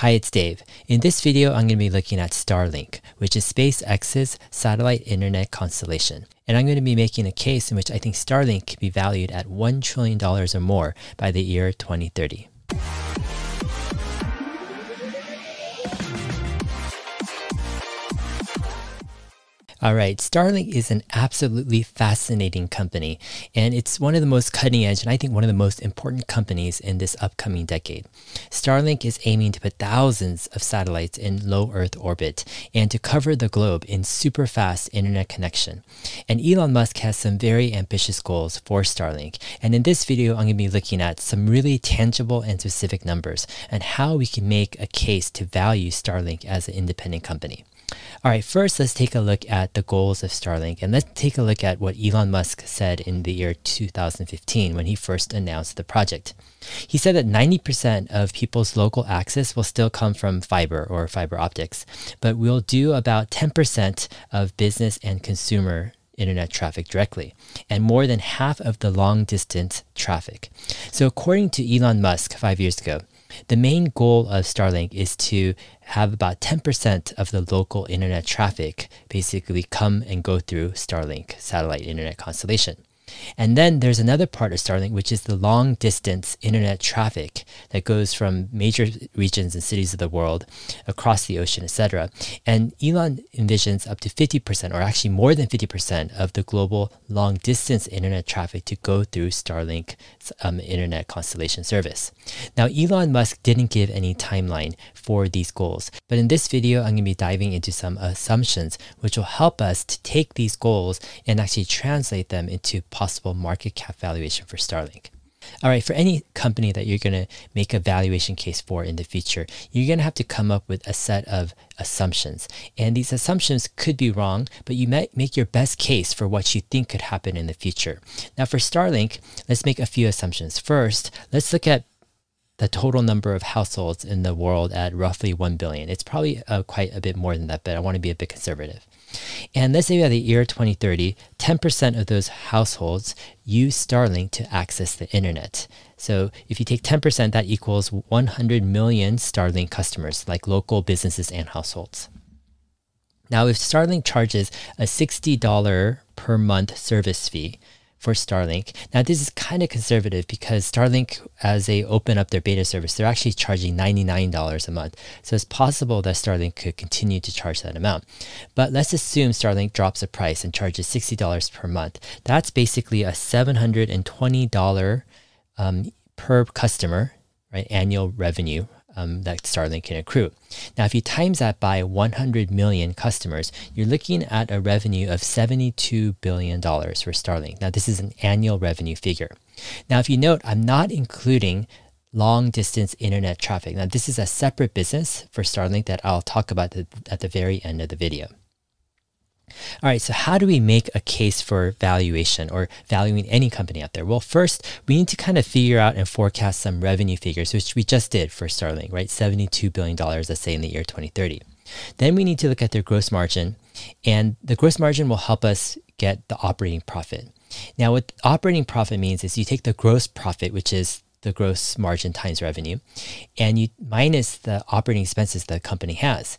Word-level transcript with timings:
Hi, 0.00 0.10
it's 0.10 0.30
Dave. 0.30 0.62
In 0.88 1.00
this 1.00 1.22
video, 1.22 1.52
I'm 1.52 1.68
going 1.68 1.68
to 1.68 1.76
be 1.76 1.88
looking 1.88 2.20
at 2.20 2.32
Starlink, 2.32 3.00
which 3.16 3.34
is 3.34 3.50
SpaceX's 3.50 4.38
satellite 4.50 5.02
internet 5.06 5.50
constellation. 5.50 6.26
And 6.46 6.58
I'm 6.58 6.66
going 6.66 6.76
to 6.76 6.82
be 6.82 6.94
making 6.94 7.26
a 7.26 7.32
case 7.32 7.70
in 7.70 7.78
which 7.78 7.90
I 7.90 7.96
think 7.96 8.14
Starlink 8.14 8.66
could 8.66 8.78
be 8.78 8.90
valued 8.90 9.30
at 9.30 9.46
$1 9.46 9.82
trillion 9.82 10.22
or 10.22 10.60
more 10.60 10.94
by 11.16 11.30
the 11.30 11.40
year 11.40 11.72
2030. 11.72 12.46
All 19.82 19.94
right, 19.94 20.16
Starlink 20.16 20.74
is 20.74 20.90
an 20.90 21.02
absolutely 21.12 21.82
fascinating 21.82 22.66
company, 22.66 23.20
and 23.54 23.74
it's 23.74 24.00
one 24.00 24.14
of 24.14 24.22
the 24.22 24.26
most 24.26 24.50
cutting 24.50 24.86
edge 24.86 25.02
and 25.02 25.10
I 25.10 25.18
think 25.18 25.34
one 25.34 25.44
of 25.44 25.48
the 25.48 25.52
most 25.52 25.82
important 25.82 26.26
companies 26.26 26.80
in 26.80 26.96
this 26.96 27.14
upcoming 27.20 27.66
decade. 27.66 28.06
Starlink 28.48 29.04
is 29.04 29.20
aiming 29.26 29.52
to 29.52 29.60
put 29.60 29.74
thousands 29.74 30.46
of 30.48 30.62
satellites 30.62 31.18
in 31.18 31.46
low 31.46 31.70
Earth 31.74 31.94
orbit 32.00 32.42
and 32.72 32.90
to 32.90 32.98
cover 32.98 33.36
the 33.36 33.50
globe 33.50 33.84
in 33.86 34.02
super 34.02 34.46
fast 34.46 34.88
internet 34.94 35.28
connection. 35.28 35.84
And 36.26 36.40
Elon 36.40 36.72
Musk 36.72 36.96
has 36.98 37.18
some 37.18 37.36
very 37.36 37.74
ambitious 37.74 38.22
goals 38.22 38.58
for 38.60 38.80
Starlink. 38.80 39.36
And 39.60 39.74
in 39.74 39.82
this 39.82 40.06
video, 40.06 40.32
I'm 40.32 40.44
going 40.44 40.48
to 40.48 40.54
be 40.54 40.70
looking 40.70 41.02
at 41.02 41.20
some 41.20 41.48
really 41.48 41.78
tangible 41.78 42.40
and 42.40 42.58
specific 42.60 43.04
numbers 43.04 43.46
and 43.70 43.82
how 43.82 44.14
we 44.14 44.24
can 44.24 44.48
make 44.48 44.80
a 44.80 44.86
case 44.86 45.30
to 45.32 45.44
value 45.44 45.90
Starlink 45.90 46.46
as 46.46 46.66
an 46.66 46.72
independent 46.72 47.24
company. 47.24 47.66
All 48.24 48.32
right, 48.32 48.44
first 48.44 48.80
let's 48.80 48.94
take 48.94 49.14
a 49.14 49.20
look 49.20 49.48
at 49.48 49.74
the 49.74 49.82
goals 49.82 50.24
of 50.24 50.30
Starlink 50.30 50.82
and 50.82 50.92
let's 50.92 51.06
take 51.14 51.38
a 51.38 51.42
look 51.42 51.62
at 51.62 51.78
what 51.78 51.96
Elon 52.02 52.30
Musk 52.30 52.62
said 52.66 53.00
in 53.00 53.22
the 53.22 53.32
year 53.32 53.54
2015 53.54 54.74
when 54.74 54.86
he 54.86 54.94
first 54.94 55.32
announced 55.32 55.76
the 55.76 55.84
project. 55.84 56.34
He 56.88 56.98
said 56.98 57.14
that 57.14 57.26
90% 57.26 58.10
of 58.10 58.32
people's 58.32 58.76
local 58.76 59.06
access 59.06 59.54
will 59.54 59.62
still 59.62 59.90
come 59.90 60.14
from 60.14 60.40
fiber 60.40 60.84
or 60.90 61.06
fiber 61.06 61.38
optics, 61.38 61.86
but 62.20 62.36
we'll 62.36 62.60
do 62.60 62.92
about 62.92 63.30
10% 63.30 64.08
of 64.32 64.56
business 64.56 64.98
and 65.02 65.22
consumer 65.22 65.92
internet 66.16 66.50
traffic 66.50 66.88
directly, 66.88 67.34
and 67.68 67.82
more 67.82 68.06
than 68.06 68.18
half 68.18 68.60
of 68.60 68.78
the 68.78 68.90
long 68.90 69.24
distance 69.24 69.84
traffic. 69.94 70.48
So, 70.90 71.06
according 71.06 71.50
to 71.50 71.76
Elon 71.76 72.00
Musk 72.00 72.36
five 72.36 72.58
years 72.58 72.80
ago, 72.80 73.00
the 73.48 73.56
main 73.56 73.92
goal 73.94 74.28
of 74.28 74.44
Starlink 74.44 74.94
is 74.94 75.16
to 75.16 75.54
have 75.80 76.12
about 76.12 76.40
10% 76.40 77.12
of 77.14 77.30
the 77.30 77.46
local 77.54 77.86
internet 77.88 78.26
traffic 78.26 78.88
basically 79.08 79.64
come 79.64 80.02
and 80.06 80.22
go 80.22 80.38
through 80.38 80.70
Starlink 80.70 81.38
satellite 81.40 81.82
internet 81.82 82.16
constellation. 82.16 82.85
And 83.36 83.56
then 83.56 83.80
there's 83.80 83.98
another 83.98 84.26
part 84.26 84.52
of 84.52 84.58
Starlink, 84.58 84.92
which 84.92 85.12
is 85.12 85.22
the 85.22 85.36
long 85.36 85.74
distance 85.74 86.36
internet 86.40 86.80
traffic 86.80 87.44
that 87.70 87.84
goes 87.84 88.14
from 88.14 88.48
major 88.52 88.86
regions 89.14 89.54
and 89.54 89.62
cities 89.62 89.92
of 89.92 89.98
the 89.98 90.08
world 90.08 90.46
across 90.86 91.26
the 91.26 91.38
ocean, 91.38 91.64
etc. 91.64 92.10
And 92.44 92.72
Elon 92.82 93.20
envisions 93.34 93.88
up 93.88 94.00
to 94.00 94.08
50%, 94.08 94.72
or 94.72 94.80
actually 94.80 95.10
more 95.10 95.34
than 95.34 95.46
50%, 95.46 96.12
of 96.16 96.32
the 96.32 96.42
global 96.42 96.92
long 97.08 97.34
distance 97.34 97.86
internet 97.88 98.26
traffic 98.26 98.64
to 98.66 98.76
go 98.76 99.04
through 99.04 99.28
Starlink 99.28 99.96
um, 100.42 100.60
internet 100.60 101.08
constellation 101.08 101.64
service. 101.64 102.12
Now, 102.56 102.66
Elon 102.66 103.12
Musk 103.12 103.42
didn't 103.42 103.70
give 103.70 103.90
any 103.90 104.14
timeline 104.14 104.74
for 105.06 105.28
these 105.28 105.52
goals, 105.52 105.90
but 106.08 106.18
in 106.18 106.28
this 106.28 106.48
video, 106.48 106.80
I'm 106.80 106.96
going 106.96 106.96
to 106.96 107.02
be 107.02 107.14
diving 107.14 107.52
into 107.52 107.72
some 107.72 107.96
assumptions 107.98 108.76
which 108.98 109.16
will 109.16 109.24
help 109.24 109.62
us 109.62 109.84
to 109.84 110.02
take 110.02 110.34
these 110.34 110.56
goals 110.56 111.00
and 111.26 111.40
actually 111.40 111.64
translate 111.64 112.28
them 112.28 112.48
into 112.48 112.82
possible 112.82 113.32
market 113.32 113.76
cap 113.76 113.96
valuation 114.00 114.46
for 114.46 114.56
Starlink. 114.56 115.06
All 115.62 115.70
right, 115.70 115.84
for 115.84 115.92
any 115.92 116.22
company 116.34 116.72
that 116.72 116.86
you're 116.86 116.98
going 116.98 117.26
to 117.26 117.32
make 117.54 117.72
a 117.72 117.78
valuation 117.78 118.34
case 118.36 118.60
for 118.60 118.82
in 118.82 118.96
the 118.96 119.04
future, 119.04 119.46
you're 119.70 119.86
going 119.86 119.98
to 119.98 120.04
have 120.04 120.14
to 120.14 120.24
come 120.24 120.50
up 120.50 120.68
with 120.68 120.86
a 120.86 120.92
set 120.92 121.26
of 121.28 121.54
assumptions. 121.78 122.48
And 122.76 122.96
these 122.96 123.12
assumptions 123.12 123.68
could 123.76 123.96
be 123.96 124.10
wrong, 124.10 124.48
but 124.64 124.76
you 124.76 124.88
might 124.88 125.16
make 125.16 125.36
your 125.36 125.46
best 125.46 125.78
case 125.78 126.12
for 126.12 126.26
what 126.26 126.54
you 126.54 126.60
think 126.62 126.88
could 126.88 127.02
happen 127.02 127.36
in 127.36 127.46
the 127.46 127.54
future. 127.54 128.00
Now, 128.36 128.44
for 128.44 128.58
Starlink, 128.58 129.20
let's 129.48 129.64
make 129.64 129.78
a 129.78 129.86
few 129.86 130.08
assumptions. 130.08 130.58
First, 130.58 131.10
let's 131.32 131.52
look 131.52 131.66
at 131.66 131.84
the 132.58 132.68
total 132.68 133.02
number 133.02 133.34
of 133.34 133.42
households 133.42 134.04
in 134.04 134.22
the 134.22 134.34
world 134.34 134.72
at 134.72 134.94
roughly 134.94 135.34
1 135.34 135.56
billion. 135.56 135.88
It's 135.88 136.02
probably 136.02 136.42
uh, 136.48 136.62
quite 136.62 136.94
a 136.94 137.00
bit 137.00 137.16
more 137.16 137.36
than 137.36 137.48
that, 137.48 137.64
but 137.64 137.76
I 137.76 137.80
want 137.80 137.96
to 137.96 138.00
be 138.00 138.10
a 138.10 138.14
bit 138.14 138.30
conservative. 138.30 138.86
And 139.54 139.72
let's 139.72 139.86
say 139.86 140.00
by 140.00 140.08
the 140.08 140.18
year 140.18 140.44
2030, 140.44 141.16
10% 141.38 141.98
of 141.98 142.06
those 142.06 142.28
households 142.28 143.14
use 143.44 143.76
Starlink 143.76 144.30
to 144.32 144.54
access 144.54 144.96
the 144.96 145.08
internet. 145.10 145.68
So 145.96 146.30
if 146.48 146.58
you 146.58 146.64
take 146.64 146.82
10%, 146.82 147.32
that 147.32 147.46
equals 147.46 147.92
100 147.92 148.62
million 148.62 149.16
Starlink 149.16 149.70
customers, 149.70 150.26
like 150.26 150.46
local 150.46 150.82
businesses 150.82 151.30
and 151.30 151.48
households. 151.50 152.08
Now, 153.30 153.46
if 153.46 153.56
Starlink 153.56 154.04
charges 154.04 154.50
a 154.78 154.84
$60 154.84 155.98
per 156.14 156.38
month 156.38 156.76
service 156.76 157.28
fee, 157.28 157.58
for 157.98 158.12
Starlink. 158.12 158.74
Now 158.92 159.02
this 159.02 159.20
is 159.20 159.30
kind 159.30 159.62
of 159.62 159.68
conservative 159.68 160.26
because 160.26 160.70
Starlink, 160.70 161.26
as 161.42 161.66
they 161.66 161.82
open 161.84 162.18
up 162.18 162.30
their 162.30 162.40
beta 162.40 162.64
service, 162.64 162.94
they're 162.94 163.06
actually 163.06 163.32
charging 163.32 163.76
$99 163.76 164.68
a 164.68 164.70
month. 164.70 164.96
So 165.22 165.34
it's 165.34 165.44
possible 165.44 166.02
that 166.02 166.14
Starlink 166.14 166.56
could 166.56 166.76
continue 166.76 167.20
to 167.20 167.32
charge 167.32 167.62
that 167.62 167.76
amount. 167.76 168.04
But 168.54 168.72
let's 168.72 168.92
assume 168.92 169.30
Starlink 169.30 169.72
drops 169.72 170.00
the 170.00 170.06
price 170.06 170.44
and 170.44 170.54
charges 170.54 170.86
$60 170.86 171.52
per 171.52 171.68
month. 171.68 171.98
That's 172.24 172.50
basically 172.50 173.02
a 173.02 173.12
$720 173.12 175.02
um, 175.58 175.92
per 176.16 176.44
customer, 176.44 177.12
right, 177.52 177.66
annual 177.70 178.10
revenue 178.10 178.66
um, 178.96 179.22
that 179.22 179.42
Starlink 179.42 179.84
can 179.84 179.96
accrue. 179.96 180.32
Now, 180.76 180.86
if 180.86 180.94
you 180.94 181.00
times 181.00 181.38
that 181.38 181.60
by 181.60 181.82
100 181.82 182.50
million 182.50 182.94
customers, 182.94 183.52
you're 183.74 183.86
looking 183.86 184.24
at 184.24 184.50
a 184.50 184.60
revenue 184.60 185.08
of 185.10 185.20
$72 185.20 186.16
billion 186.20 186.60
for 186.60 187.12
Starlink. 187.12 187.60
Now, 187.60 187.70
this 187.70 187.88
is 187.88 188.00
an 188.00 188.12
annual 188.22 188.58
revenue 188.58 188.96
figure. 188.96 189.30
Now, 189.88 189.98
if 189.98 190.10
you 190.10 190.16
note, 190.16 190.40
I'm 190.44 190.62
not 190.62 190.90
including 190.90 191.66
long 192.12 192.50
distance 192.50 192.96
internet 192.98 193.38
traffic. 193.38 193.76
Now, 193.76 193.86
this 193.86 194.08
is 194.08 194.18
a 194.18 194.26
separate 194.26 194.74
business 194.74 195.26
for 195.30 195.42
Starlink 195.42 195.86
that 195.86 196.00
I'll 196.02 196.22
talk 196.22 196.50
about 196.50 196.74
at 197.10 197.20
the 197.20 197.28
very 197.28 197.62
end 197.62 197.82
of 197.82 197.90
the 197.90 197.96
video. 197.96 198.28
All 199.82 199.90
right, 199.90 200.00
so 200.00 200.12
how 200.12 200.38
do 200.38 200.46
we 200.46 200.58
make 200.58 200.90
a 200.94 201.00
case 201.00 201.40
for 201.40 201.76
valuation 201.80 202.50
or 202.50 202.68
valuing 202.88 203.28
any 203.28 203.50
company 203.50 203.82
out 203.82 203.92
there? 203.92 204.04
Well, 204.04 204.20
first, 204.20 204.66
we 204.88 204.96
need 204.96 205.08
to 205.08 205.16
kind 205.16 205.38
of 205.38 205.46
figure 205.46 205.78
out 205.78 205.96
and 205.96 206.08
forecast 206.08 206.60
some 206.60 206.80
revenue 206.80 207.16
figures, 207.16 207.52
which 207.52 207.74
we 207.74 207.84
just 207.84 208.10
did 208.10 208.32
for 208.32 208.48
Starlink, 208.48 208.92
right? 208.92 209.08
$72 209.08 209.72
billion, 209.72 209.96
let's 209.96 210.40
say 210.40 210.54
in 210.54 210.62
the 210.62 210.68
year 210.68 210.82
2030. 210.82 211.42
Then 211.98 212.14
we 212.14 212.24
need 212.24 212.38
to 212.40 212.48
look 212.48 212.62
at 212.62 212.70
their 212.70 212.82
gross 212.82 213.12
margin, 213.12 213.56
and 214.04 214.36
the 214.42 214.56
gross 214.56 214.78
margin 214.78 215.08
will 215.08 215.16
help 215.16 215.44
us 215.44 215.78
get 215.98 216.26
the 216.28 216.38
operating 216.42 216.80
profit. 216.80 217.28
Now, 217.78 217.92
what 217.92 218.12
operating 218.24 218.64
profit 218.64 218.98
means 218.98 219.22
is 219.24 219.38
you 219.38 219.44
take 219.44 219.62
the 219.62 219.72
gross 219.72 220.06
profit, 220.06 220.52
which 220.52 220.72
is 220.72 221.02
the 221.20 221.32
gross 221.32 221.76
margin 221.76 222.12
times 222.12 222.40
revenue, 222.40 222.78
and 223.38 223.58
you 223.58 223.68
minus 223.78 224.36
the 224.38 224.64
operating 224.68 225.02
expenses 225.02 225.44
the 225.44 225.60
company 225.60 225.94
has 225.94 226.38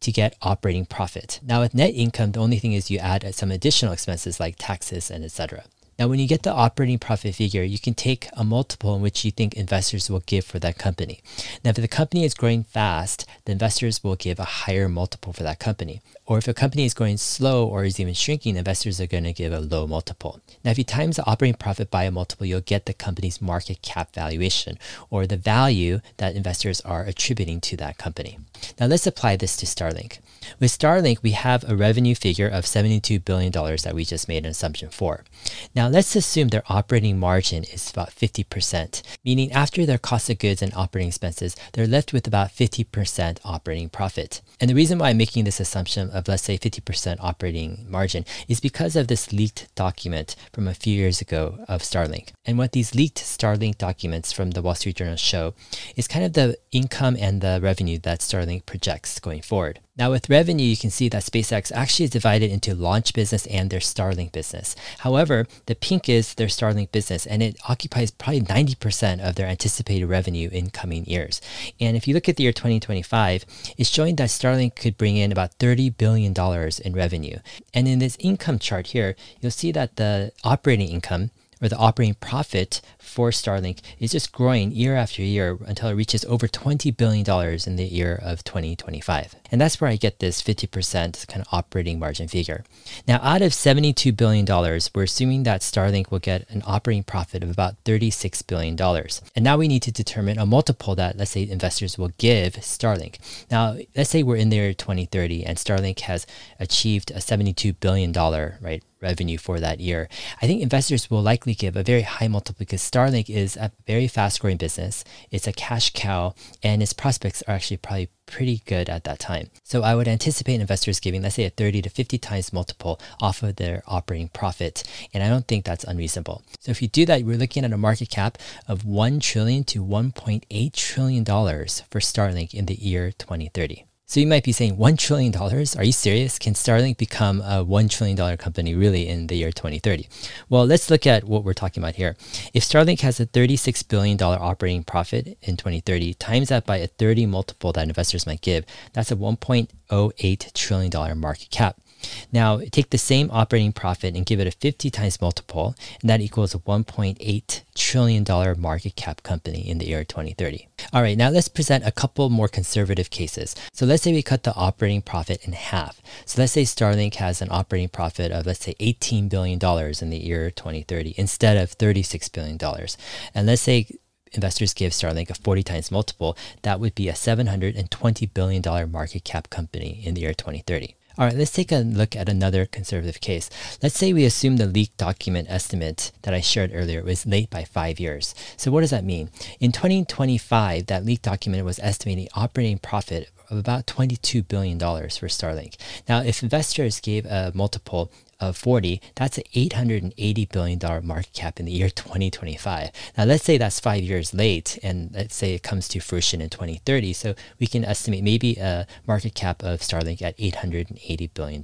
to 0.00 0.12
get 0.12 0.36
operating 0.42 0.86
profit. 0.86 1.40
Now 1.42 1.60
with 1.60 1.74
net 1.74 1.94
income, 1.94 2.32
the 2.32 2.40
only 2.40 2.58
thing 2.58 2.72
is 2.72 2.90
you 2.90 2.98
add 2.98 3.34
some 3.34 3.50
additional 3.50 3.92
expenses 3.92 4.40
like 4.40 4.56
taxes 4.58 5.10
and 5.10 5.24
etc. 5.24 5.64
Now, 5.98 6.08
when 6.08 6.18
you 6.18 6.28
get 6.28 6.42
the 6.42 6.52
operating 6.52 6.98
profit 6.98 7.34
figure, 7.34 7.62
you 7.62 7.78
can 7.78 7.94
take 7.94 8.28
a 8.34 8.44
multiple 8.44 8.94
in 8.94 9.00
which 9.00 9.24
you 9.24 9.30
think 9.30 9.54
investors 9.54 10.10
will 10.10 10.20
give 10.26 10.44
for 10.44 10.58
that 10.58 10.76
company. 10.76 11.22
Now, 11.64 11.70
if 11.70 11.76
the 11.76 11.88
company 11.88 12.24
is 12.24 12.34
growing 12.34 12.64
fast, 12.64 13.26
the 13.46 13.52
investors 13.52 14.04
will 14.04 14.16
give 14.16 14.38
a 14.38 14.44
higher 14.44 14.90
multiple 14.90 15.32
for 15.32 15.42
that 15.42 15.58
company. 15.58 16.02
Or 16.26 16.36
if 16.36 16.48
a 16.48 16.54
company 16.54 16.84
is 16.84 16.92
going 16.92 17.16
slow 17.16 17.66
or 17.66 17.84
is 17.84 17.98
even 17.98 18.12
shrinking, 18.12 18.56
investors 18.56 19.00
are 19.00 19.06
going 19.06 19.24
to 19.24 19.32
give 19.32 19.52
a 19.52 19.60
low 19.60 19.86
multiple. 19.86 20.40
Now, 20.62 20.72
if 20.72 20.78
you 20.78 20.84
times 20.84 21.16
the 21.16 21.26
operating 21.26 21.56
profit 21.56 21.90
by 21.90 22.04
a 22.04 22.10
multiple, 22.10 22.46
you'll 22.46 22.60
get 22.60 22.84
the 22.84 22.92
company's 22.92 23.40
market 23.40 23.80
cap 23.80 24.12
valuation 24.12 24.78
or 25.08 25.26
the 25.26 25.36
value 25.38 26.00
that 26.18 26.36
investors 26.36 26.82
are 26.82 27.04
attributing 27.04 27.60
to 27.62 27.76
that 27.78 27.96
company. 27.96 28.38
Now, 28.78 28.86
let's 28.86 29.06
apply 29.06 29.36
this 29.36 29.56
to 29.58 29.66
Starlink. 29.66 30.18
With 30.60 30.76
Starlink, 30.76 31.22
we 31.22 31.32
have 31.32 31.64
a 31.68 31.76
revenue 31.76 32.14
figure 32.14 32.48
of 32.48 32.64
$72 32.64 33.24
billion 33.24 33.52
that 33.52 33.94
we 33.94 34.04
just 34.04 34.28
made 34.28 34.44
an 34.44 34.50
assumption 34.50 34.90
for. 34.90 35.24
Now, 35.86 35.92
let's 35.92 36.16
assume 36.16 36.48
their 36.48 36.64
operating 36.68 37.16
margin 37.16 37.62
is 37.62 37.92
about 37.92 38.10
50%, 38.10 39.02
meaning 39.24 39.52
after 39.52 39.86
their 39.86 39.98
cost 39.98 40.28
of 40.28 40.40
goods 40.40 40.60
and 40.60 40.74
operating 40.74 41.06
expenses, 41.06 41.54
they're 41.74 41.86
left 41.86 42.12
with 42.12 42.26
about 42.26 42.48
50% 42.48 43.38
operating 43.44 43.88
profit. 43.88 44.42
And 44.60 44.68
the 44.68 44.74
reason 44.74 44.98
why 44.98 45.10
I'm 45.10 45.16
making 45.16 45.44
this 45.44 45.60
assumption 45.60 46.10
of, 46.10 46.26
let's 46.26 46.42
say, 46.42 46.58
50% 46.58 47.18
operating 47.20 47.86
margin 47.88 48.24
is 48.48 48.58
because 48.58 48.96
of 48.96 49.06
this 49.06 49.32
leaked 49.32 49.72
document 49.76 50.34
from 50.52 50.66
a 50.66 50.74
few 50.74 50.96
years 50.96 51.20
ago 51.20 51.64
of 51.68 51.82
Starlink. 51.82 52.32
And 52.44 52.58
what 52.58 52.72
these 52.72 52.96
leaked 52.96 53.18
Starlink 53.18 53.78
documents 53.78 54.32
from 54.32 54.50
the 54.50 54.62
Wall 54.62 54.74
Street 54.74 54.96
Journal 54.96 55.14
show 55.14 55.54
is 55.94 56.08
kind 56.08 56.24
of 56.24 56.32
the 56.32 56.58
income 56.72 57.16
and 57.20 57.40
the 57.40 57.60
revenue 57.62 58.00
that 58.00 58.18
Starlink 58.18 58.66
projects 58.66 59.20
going 59.20 59.42
forward. 59.42 59.78
Now, 59.98 60.10
with 60.10 60.28
revenue, 60.28 60.66
you 60.66 60.76
can 60.76 60.90
see 60.90 61.08
that 61.08 61.22
SpaceX 61.22 61.72
actually 61.72 62.04
is 62.04 62.10
divided 62.10 62.50
into 62.50 62.74
launch 62.74 63.14
business 63.14 63.46
and 63.46 63.70
their 63.70 63.80
Starlink 63.80 64.30
business. 64.30 64.76
However, 64.98 65.46
the 65.64 65.74
pink 65.74 66.06
is 66.06 66.34
their 66.34 66.48
Starlink 66.48 66.92
business, 66.92 67.24
and 67.24 67.42
it 67.42 67.56
occupies 67.66 68.10
probably 68.10 68.42
90% 68.42 69.26
of 69.26 69.36
their 69.36 69.46
anticipated 69.46 70.06
revenue 70.06 70.50
in 70.52 70.68
coming 70.68 71.06
years. 71.06 71.40
And 71.80 71.96
if 71.96 72.06
you 72.06 72.12
look 72.12 72.28
at 72.28 72.36
the 72.36 72.42
year 72.42 72.52
2025, 72.52 73.46
it's 73.78 73.88
showing 73.88 74.16
that 74.16 74.28
Starlink 74.28 74.76
could 74.76 74.98
bring 74.98 75.16
in 75.16 75.32
about 75.32 75.58
$30 75.58 75.96
billion 75.96 76.34
in 76.84 76.92
revenue. 76.92 77.38
And 77.72 77.88
in 77.88 77.98
this 77.98 78.18
income 78.20 78.58
chart 78.58 78.88
here, 78.88 79.16
you'll 79.40 79.50
see 79.50 79.72
that 79.72 79.96
the 79.96 80.32
operating 80.44 80.88
income 80.88 81.30
or 81.60 81.68
the 81.68 81.76
operating 81.76 82.14
profit 82.14 82.80
for 82.98 83.30
Starlink 83.30 83.80
is 83.98 84.12
just 84.12 84.32
growing 84.32 84.72
year 84.72 84.94
after 84.94 85.22
year 85.22 85.58
until 85.66 85.88
it 85.88 85.94
reaches 85.94 86.24
over 86.26 86.46
$20 86.46 86.94
billion 86.96 87.24
in 87.66 87.76
the 87.76 87.84
year 87.84 88.18
of 88.22 88.44
2025. 88.44 89.36
And 89.50 89.60
that's 89.60 89.80
where 89.80 89.90
I 89.90 89.96
get 89.96 90.18
this 90.18 90.42
50% 90.42 91.26
kind 91.28 91.40
of 91.40 91.48
operating 91.52 91.98
margin 91.98 92.28
figure. 92.28 92.64
Now, 93.08 93.20
out 93.22 93.42
of 93.42 93.52
$72 93.52 94.14
billion, 94.16 94.44
we're 94.94 95.04
assuming 95.04 95.44
that 95.44 95.62
Starlink 95.62 96.10
will 96.10 96.18
get 96.18 96.48
an 96.50 96.62
operating 96.66 97.04
profit 97.04 97.42
of 97.42 97.50
about 97.50 97.82
$36 97.84 98.46
billion. 98.46 98.78
And 99.34 99.44
now 99.44 99.56
we 99.56 99.68
need 99.68 99.82
to 99.82 99.92
determine 99.92 100.38
a 100.38 100.46
multiple 100.46 100.94
that, 100.96 101.16
let's 101.16 101.30
say, 101.30 101.48
investors 101.48 101.96
will 101.96 102.12
give 102.18 102.54
Starlink. 102.54 103.18
Now, 103.50 103.76
let's 103.96 104.10
say 104.10 104.22
we're 104.22 104.36
in 104.36 104.50
the 104.50 104.56
year 104.56 104.74
2030 104.74 105.44
and 105.44 105.56
Starlink 105.56 106.00
has 106.00 106.26
achieved 106.60 107.10
a 107.12 107.16
$72 107.16 107.76
billion, 107.80 108.12
right? 108.12 108.82
Revenue 109.00 109.38
for 109.38 109.60
that 109.60 109.80
year. 109.80 110.08
I 110.40 110.46
think 110.46 110.62
investors 110.62 111.10
will 111.10 111.22
likely 111.22 111.54
give 111.54 111.76
a 111.76 111.82
very 111.82 112.02
high 112.02 112.28
multiple 112.28 112.58
because 112.58 112.82
Starlink 112.82 113.28
is 113.28 113.56
a 113.56 113.72
very 113.86 114.08
fast 114.08 114.40
growing 114.40 114.56
business. 114.56 115.04
It's 115.30 115.46
a 115.46 115.52
cash 115.52 115.92
cow 115.94 116.34
and 116.62 116.82
its 116.82 116.92
prospects 116.92 117.42
are 117.46 117.54
actually 117.54 117.78
probably 117.78 118.10
pretty 118.26 118.62
good 118.66 118.88
at 118.88 119.04
that 119.04 119.18
time. 119.18 119.50
So 119.62 119.82
I 119.82 119.94
would 119.94 120.08
anticipate 120.08 120.60
investors 120.60 121.00
giving, 121.00 121.22
let's 121.22 121.36
say, 121.36 121.44
a 121.44 121.50
30 121.50 121.82
to 121.82 121.88
50 121.88 122.18
times 122.18 122.52
multiple 122.52 123.00
off 123.20 123.42
of 123.42 123.56
their 123.56 123.82
operating 123.86 124.28
profit. 124.28 124.82
And 125.14 125.22
I 125.22 125.28
don't 125.28 125.46
think 125.46 125.64
that's 125.64 125.84
unreasonable. 125.84 126.42
So 126.60 126.70
if 126.70 126.82
you 126.82 126.88
do 126.88 127.06
that, 127.06 127.22
we're 127.22 127.36
looking 127.36 127.64
at 127.64 127.72
a 127.72 127.78
market 127.78 128.10
cap 128.10 128.38
of 128.66 128.84
1 128.84 129.20
trillion 129.20 129.64
to 129.64 129.84
1.8 129.84 130.72
trillion 130.72 131.24
dollars 131.24 131.82
for 131.90 132.00
Starlink 132.00 132.52
in 132.52 132.66
the 132.66 132.74
year 132.74 133.12
2030. 133.12 133.84
So 134.08 134.20
you 134.20 134.28
might 134.28 134.44
be 134.44 134.52
saying 134.52 134.76
$1 134.76 134.98
trillion? 134.98 135.34
Are 135.36 135.82
you 135.82 135.90
serious? 135.90 136.38
Can 136.38 136.54
Starlink 136.54 136.96
become 136.96 137.40
a 137.40 137.64
$1 137.64 137.90
trillion 137.90 138.36
company 138.36 138.72
really 138.72 139.08
in 139.08 139.26
the 139.26 139.34
year 139.34 139.50
2030? 139.50 140.06
Well, 140.48 140.64
let's 140.64 140.88
look 140.90 141.08
at 141.08 141.24
what 141.24 141.42
we're 141.42 141.54
talking 141.54 141.82
about 141.82 141.96
here. 141.96 142.14
If 142.54 142.62
Starlink 142.62 143.00
has 143.00 143.18
a 143.18 143.26
$36 143.26 143.88
billion 143.88 144.16
operating 144.22 144.84
profit 144.84 145.36
in 145.42 145.56
2030, 145.56 146.14
times 146.14 146.50
that 146.50 146.64
by 146.64 146.76
a 146.76 146.86
30 146.86 147.26
multiple 147.26 147.72
that 147.72 147.88
investors 147.88 148.28
might 148.28 148.42
give, 148.42 148.64
that's 148.92 149.10
a 149.10 149.16
$1.08 149.16 150.52
trillion 150.52 151.18
market 151.18 151.50
cap. 151.50 151.80
Now, 152.32 152.60
take 152.70 152.90
the 152.90 152.98
same 152.98 153.30
operating 153.32 153.72
profit 153.72 154.14
and 154.14 154.26
give 154.26 154.40
it 154.40 154.46
a 154.46 154.50
50 154.50 154.90
times 154.90 155.20
multiple, 155.20 155.74
and 156.00 156.10
that 156.10 156.20
equals 156.20 156.54
a 156.54 156.58
$1.8 156.58 157.62
trillion 157.74 158.60
market 158.60 158.96
cap 158.96 159.22
company 159.22 159.68
in 159.68 159.78
the 159.78 159.86
year 159.86 160.04
2030. 160.04 160.68
All 160.92 161.02
right, 161.02 161.16
now 161.16 161.30
let's 161.30 161.48
present 161.48 161.86
a 161.86 161.92
couple 161.92 162.28
more 162.30 162.48
conservative 162.48 163.10
cases. 163.10 163.54
So 163.72 163.86
let's 163.86 164.02
say 164.02 164.12
we 164.12 164.22
cut 164.22 164.42
the 164.42 164.54
operating 164.54 165.02
profit 165.02 165.44
in 165.46 165.52
half. 165.52 166.00
So 166.24 166.40
let's 166.40 166.52
say 166.52 166.62
Starlink 166.62 167.14
has 167.16 167.40
an 167.42 167.48
operating 167.50 167.88
profit 167.88 168.32
of, 168.32 168.46
let's 168.46 168.64
say, 168.64 168.74
$18 168.74 169.28
billion 169.28 169.58
in 169.58 170.10
the 170.10 170.18
year 170.18 170.50
2030 170.50 171.14
instead 171.16 171.56
of 171.56 171.76
$36 171.76 172.32
billion. 172.32 172.58
And 173.34 173.46
let's 173.46 173.62
say 173.62 173.88
investors 174.32 174.74
give 174.74 174.92
Starlink 174.92 175.30
a 175.30 175.34
40 175.34 175.62
times 175.62 175.90
multiple, 175.90 176.36
that 176.62 176.80
would 176.80 176.94
be 176.94 177.08
a 177.08 177.12
$720 177.12 178.34
billion 178.34 178.90
market 178.90 179.24
cap 179.24 179.50
company 179.50 180.00
in 180.04 180.14
the 180.14 180.22
year 180.22 180.34
2030. 180.34 180.94
All 181.18 181.24
right, 181.24 181.34
let's 181.34 181.52
take 181.52 181.72
a 181.72 181.78
look 181.78 182.14
at 182.14 182.28
another 182.28 182.66
conservative 182.66 183.22
case. 183.22 183.48
Let's 183.82 183.96
say 183.96 184.12
we 184.12 184.26
assume 184.26 184.58
the 184.58 184.66
leaked 184.66 184.98
document 184.98 185.48
estimate 185.48 186.12
that 186.22 186.34
I 186.34 186.42
shared 186.42 186.72
earlier 186.74 187.02
was 187.02 187.24
late 187.24 187.48
by 187.48 187.64
five 187.64 187.98
years. 187.98 188.34
So 188.58 188.70
what 188.70 188.82
does 188.82 188.90
that 188.90 189.02
mean? 189.02 189.30
In 189.58 189.72
2025, 189.72 190.84
that 190.86 191.06
leaked 191.06 191.22
document 191.22 191.64
was 191.64 191.78
estimating 191.78 192.28
operating 192.34 192.76
profit 192.76 193.30
of 193.50 193.58
about 193.58 193.86
$22 193.86 194.46
billion 194.46 194.78
for 194.78 195.28
Starlink. 195.28 195.76
Now, 196.08 196.20
if 196.22 196.42
investors 196.42 197.00
gave 197.00 197.26
a 197.26 197.52
multiple 197.54 198.10
of 198.38 198.56
40, 198.56 199.00
that's 199.14 199.38
an 199.38 199.44
$880 199.54 200.50
billion 200.50 201.06
market 201.06 201.32
cap 201.32 201.58
in 201.58 201.66
the 201.66 201.72
year 201.72 201.88
2025. 201.88 202.90
Now, 203.16 203.24
let's 203.24 203.44
say 203.44 203.56
that's 203.56 203.80
five 203.80 204.02
years 204.02 204.34
late, 204.34 204.78
and 204.82 205.10
let's 205.12 205.34
say 205.34 205.54
it 205.54 205.62
comes 205.62 205.88
to 205.88 206.00
fruition 206.00 206.40
in 206.40 206.50
2030. 206.50 207.12
So 207.12 207.34
we 207.58 207.66
can 207.66 207.84
estimate 207.84 208.22
maybe 208.22 208.56
a 208.56 208.86
market 209.06 209.34
cap 209.34 209.62
of 209.62 209.80
Starlink 209.80 210.20
at 210.22 210.36
$880 210.38 211.30
billion. 211.34 211.62